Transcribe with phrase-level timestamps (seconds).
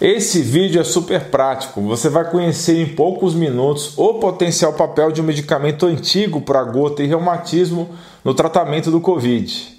[0.00, 1.82] Esse vídeo é super prático.
[1.82, 7.02] Você vai conhecer em poucos minutos o potencial papel de um medicamento antigo para gota
[7.02, 7.90] e reumatismo
[8.24, 9.78] no tratamento do Covid.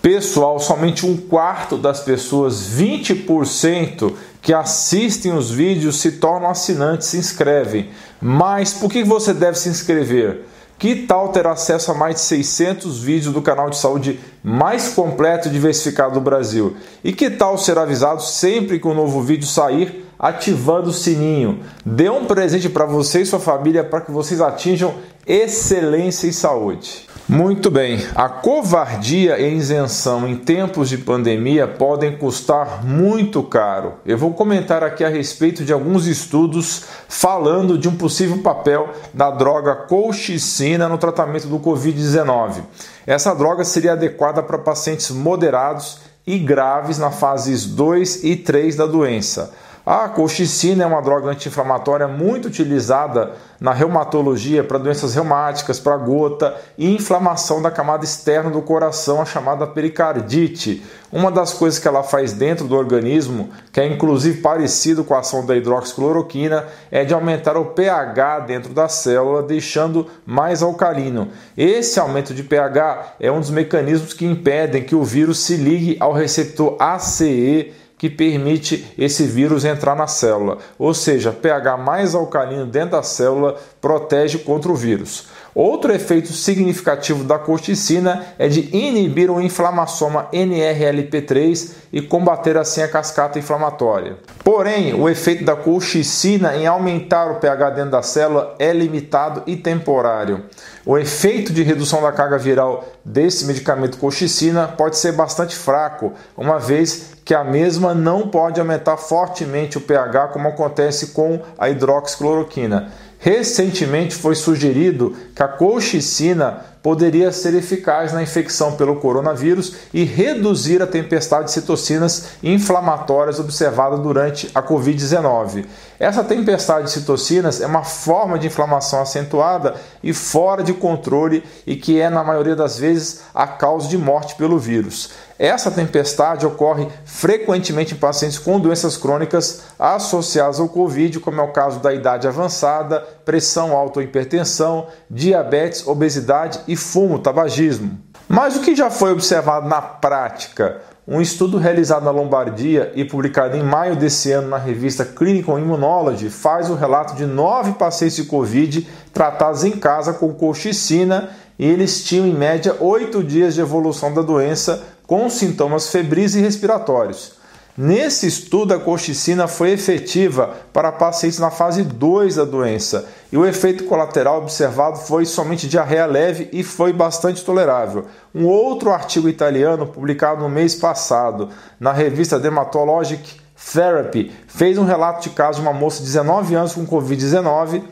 [0.00, 7.16] Pessoal, somente um quarto das pessoas, 20%, que assistem os vídeos se tornam assinantes, se
[7.16, 7.90] inscrevem.
[8.20, 10.46] Mas por que você deve se inscrever?
[10.80, 15.46] Que tal ter acesso a mais de 600 vídeos do canal de saúde mais completo
[15.46, 16.74] e diversificado do Brasil?
[17.04, 21.60] E que tal ser avisado sempre que um novo vídeo sair, ativando o sininho?
[21.84, 24.94] Dê um presente para você e sua família para que vocês atinjam
[25.26, 27.06] excelência e saúde.
[27.30, 33.94] Muito bem, a covardia e isenção em tempos de pandemia podem custar muito caro.
[34.04, 39.30] Eu vou comentar aqui a respeito de alguns estudos falando de um possível papel da
[39.30, 42.62] droga colchicina no tratamento do Covid-19.
[43.06, 48.86] Essa droga seria adequada para pacientes moderados e graves na fases 2 e 3 da
[48.86, 49.54] doença.
[49.92, 56.54] A colchicina é uma droga anti-inflamatória muito utilizada na reumatologia para doenças reumáticas, para gota
[56.78, 60.80] e inflamação da camada externa do coração, a chamada pericardite.
[61.10, 65.18] Uma das coisas que ela faz dentro do organismo, que é inclusive parecido com a
[65.18, 71.30] ação da hidroxicloroquina, é de aumentar o pH dentro da célula, deixando mais alcalino.
[71.58, 75.96] Esse aumento de pH é um dos mecanismos que impedem que o vírus se ligue
[75.98, 80.56] ao receptor ACE que permite esse vírus entrar na célula.
[80.78, 85.28] Ou seja, pH mais alcalino dentro da célula protege contra o vírus.
[85.54, 92.88] Outro efeito significativo da corticina é de inibir o inflamassoma NRLP3 e combater assim a
[92.88, 94.16] cascata inflamatória.
[94.44, 99.56] Porém, o efeito da colchicina em aumentar o pH dentro da célula é limitado e
[99.56, 100.44] temporário.
[100.86, 106.58] O efeito de redução da carga viral desse medicamento colchicina pode ser bastante fraco, uma
[106.58, 112.90] vez que a mesma não pode aumentar fortemente o pH como acontece com a hidroxicloroquina.
[113.22, 120.80] Recentemente foi sugerido que a colchicina poderia ser eficaz na infecção pelo coronavírus e reduzir
[120.80, 125.66] a tempestade de citocinas inflamatórias observada durante a Covid-19.
[125.98, 131.76] Essa tempestade de citocinas é uma forma de inflamação acentuada e fora de controle e
[131.76, 135.10] que é, na maioria das vezes, a causa de morte pelo vírus.
[135.40, 141.50] Essa tempestade ocorre frequentemente em pacientes com doenças crônicas associadas ao Covid, como é o
[141.50, 147.98] caso da idade avançada, pressão alta ou hipertensão, diabetes, obesidade e fumo, tabagismo.
[148.28, 150.82] Mas o que já foi observado na prática?
[151.08, 156.28] Um estudo realizado na Lombardia e publicado em maio desse ano na revista Clinical Immunology
[156.28, 162.04] faz o relato de nove pacientes de Covid tratados em casa com colchicina e eles
[162.04, 167.32] tinham em média oito dias de evolução da doença com sintomas febris e respiratórios.
[167.76, 173.44] Nesse estudo, a colchicina foi efetiva para pacientes na fase 2 da doença e o
[173.44, 178.06] efeito colateral observado foi somente diarreia leve e foi bastante tolerável.
[178.32, 181.48] Um outro artigo italiano, publicado no mês passado
[181.80, 183.40] na revista Dermatologic
[183.72, 187.82] Therapy, fez um relato de caso de uma moça de 19 anos com Covid-19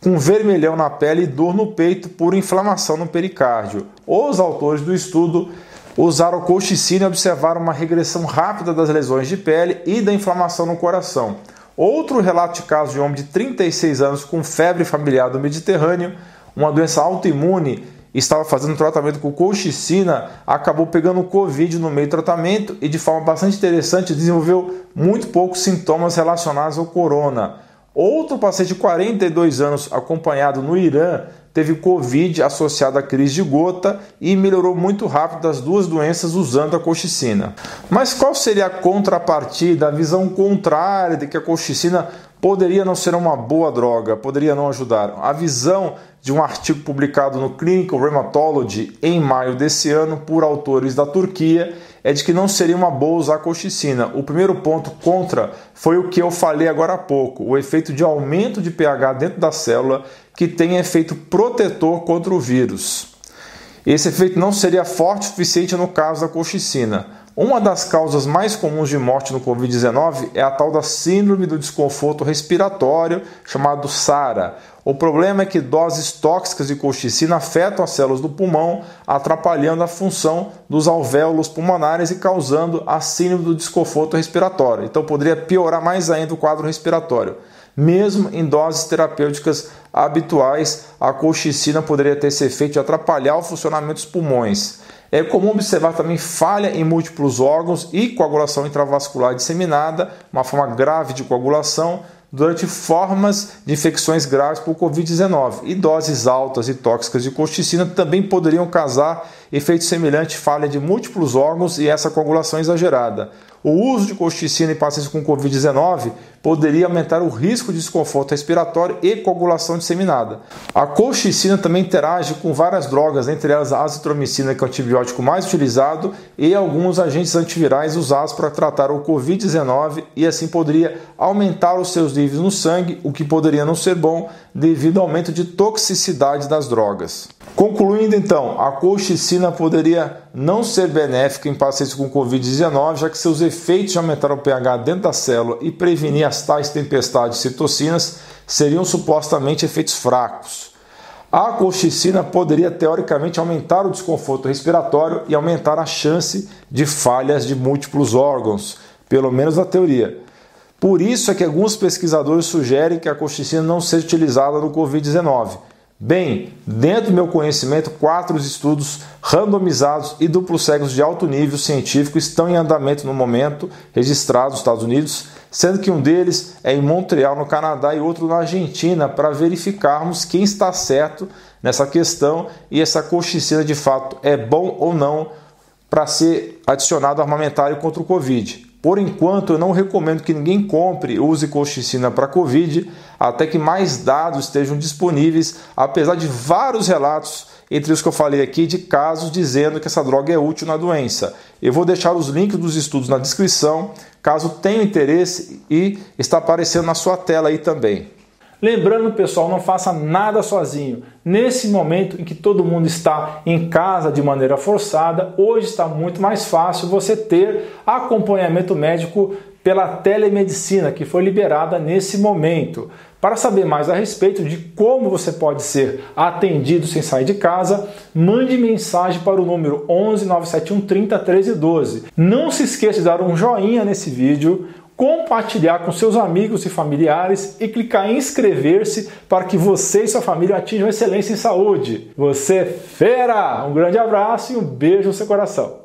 [0.00, 3.86] com vermelhão na pele e dor no peito por inflamação no pericárdio.
[4.06, 5.50] Os autores do estudo
[5.96, 10.76] usaram colchicina e observaram uma regressão rápida das lesões de pele e da inflamação no
[10.76, 11.36] coração.
[11.76, 16.14] Outro relato de caso de um homem de 36 anos com febre familiar do Mediterrâneo,
[16.54, 17.84] uma doença autoimune,
[18.14, 23.26] estava fazendo tratamento com colchicina, acabou pegando Covid no meio do tratamento e de forma
[23.26, 27.56] bastante interessante desenvolveu muito poucos sintomas relacionados ao corona.
[27.94, 31.24] Outro paciente de 42 anos acompanhado no Irã
[31.56, 36.76] teve Covid associado à crise de gota e melhorou muito rápido das duas doenças usando
[36.76, 37.54] a colchicina.
[37.88, 42.10] Mas qual seria a contrapartida, a visão contrária de que a colchicina
[42.40, 45.14] poderia não ser uma boa droga, poderia não ajudar?
[45.20, 50.94] A visão de um artigo publicado no Clinical Rheumatology em maio desse ano por autores
[50.94, 54.10] da Turquia é de que não seria uma boa usar a colchicina.
[54.14, 58.02] O primeiro ponto contra foi o que eu falei agora há pouco, o efeito de
[58.02, 60.04] aumento de pH dentro da célula
[60.36, 63.14] que tem efeito protetor contra o vírus.
[63.86, 67.06] Esse efeito não seria forte o suficiente no caso da colchicina.
[67.36, 71.58] Uma das causas mais comuns de morte no Covid-19 é a tal da síndrome do
[71.58, 74.56] desconforto respiratório, chamado SARA,
[74.86, 79.88] o problema é que doses tóxicas de colchicina afetam as células do pulmão, atrapalhando a
[79.88, 84.84] função dos alvéolos pulmonares e causando a síndrome do desconforto respiratório.
[84.84, 87.36] Então poderia piorar mais ainda o quadro respiratório.
[87.76, 93.94] Mesmo em doses terapêuticas habituais, a colchicina poderia ter esse efeito de atrapalhar o funcionamento
[93.94, 94.78] dos pulmões.
[95.10, 101.14] É comum observar também falha em múltiplos órgãos e coagulação intravascular disseminada, uma forma grave
[101.14, 105.60] de coagulação, durante formas de infecções graves por Covid-19.
[105.64, 111.34] E doses altas e tóxicas de colchicina também poderiam causar efeito semelhante, falha de múltiplos
[111.34, 113.30] órgãos e essa coagulação exagerada.
[113.68, 118.96] O uso de colchicina em pacientes com Covid-19 poderia aumentar o risco de desconforto respiratório
[119.02, 120.38] e coagulação disseminada.
[120.72, 125.20] A colchicina também interage com várias drogas, entre elas a azitromicina, que é o antibiótico
[125.20, 131.76] mais utilizado, e alguns agentes antivirais usados para tratar o Covid-19 e assim poderia aumentar
[131.76, 135.44] os seus níveis no sangue, o que poderia não ser bom devido ao aumento de
[135.44, 137.34] toxicidade das drogas.
[137.56, 143.40] Concluindo então, a colchicina poderia não ser benéfica em pacientes com Covid-19, já que seus
[143.40, 148.18] efeitos de aumentar o pH dentro da célula e prevenir as tais tempestades de citocinas
[148.46, 150.74] seriam supostamente efeitos fracos.
[151.32, 157.56] A colchicina poderia teoricamente aumentar o desconforto respiratório e aumentar a chance de falhas de
[157.56, 158.76] múltiplos órgãos,
[159.08, 160.18] pelo menos na teoria.
[160.78, 165.56] Por isso é que alguns pesquisadores sugerem que a colchicina não seja utilizada no Covid-19
[165.98, 172.18] Bem, dentro do meu conhecimento, quatro estudos randomizados e duplos cegos de alto nível científico
[172.18, 176.82] estão em andamento no momento, registrados nos Estados Unidos, sendo que um deles é em
[176.82, 181.26] Montreal, no Canadá, e outro na Argentina, para verificarmos quem está certo
[181.62, 185.30] nessa questão e essa colchicina de fato é bom ou não
[185.88, 188.65] para ser adicionado armamentário contra o Covid.
[188.86, 192.88] Por enquanto, eu não recomendo que ninguém compre ou use colchicina para Covid
[193.18, 198.40] até que mais dados estejam disponíveis, apesar de vários relatos, entre os que eu falei
[198.40, 201.34] aqui, de casos dizendo que essa droga é útil na doença.
[201.60, 203.90] Eu vou deixar os links dos estudos na descrição,
[204.22, 208.08] caso tenha interesse e está aparecendo na sua tela aí também.
[208.60, 211.02] Lembrando, pessoal, não faça nada sozinho.
[211.24, 216.22] Nesse momento em que todo mundo está em casa de maneira forçada, hoje está muito
[216.22, 222.88] mais fácil você ter acompanhamento médico pela telemedicina que foi liberada nesse momento.
[223.20, 227.88] Para saber mais a respeito de como você pode ser atendido sem sair de casa,
[228.14, 232.04] mande mensagem para o número 11 971 30 13 12.
[232.16, 237.56] Não se esqueça de dar um joinha nesse vídeo, compartilhar com seus amigos e familiares
[237.60, 242.10] e clicar em inscrever-se para que você e sua família atinjam excelência em saúde.
[242.16, 243.64] Você é fera!
[243.66, 245.74] Um grande abraço e um beijo no seu coração.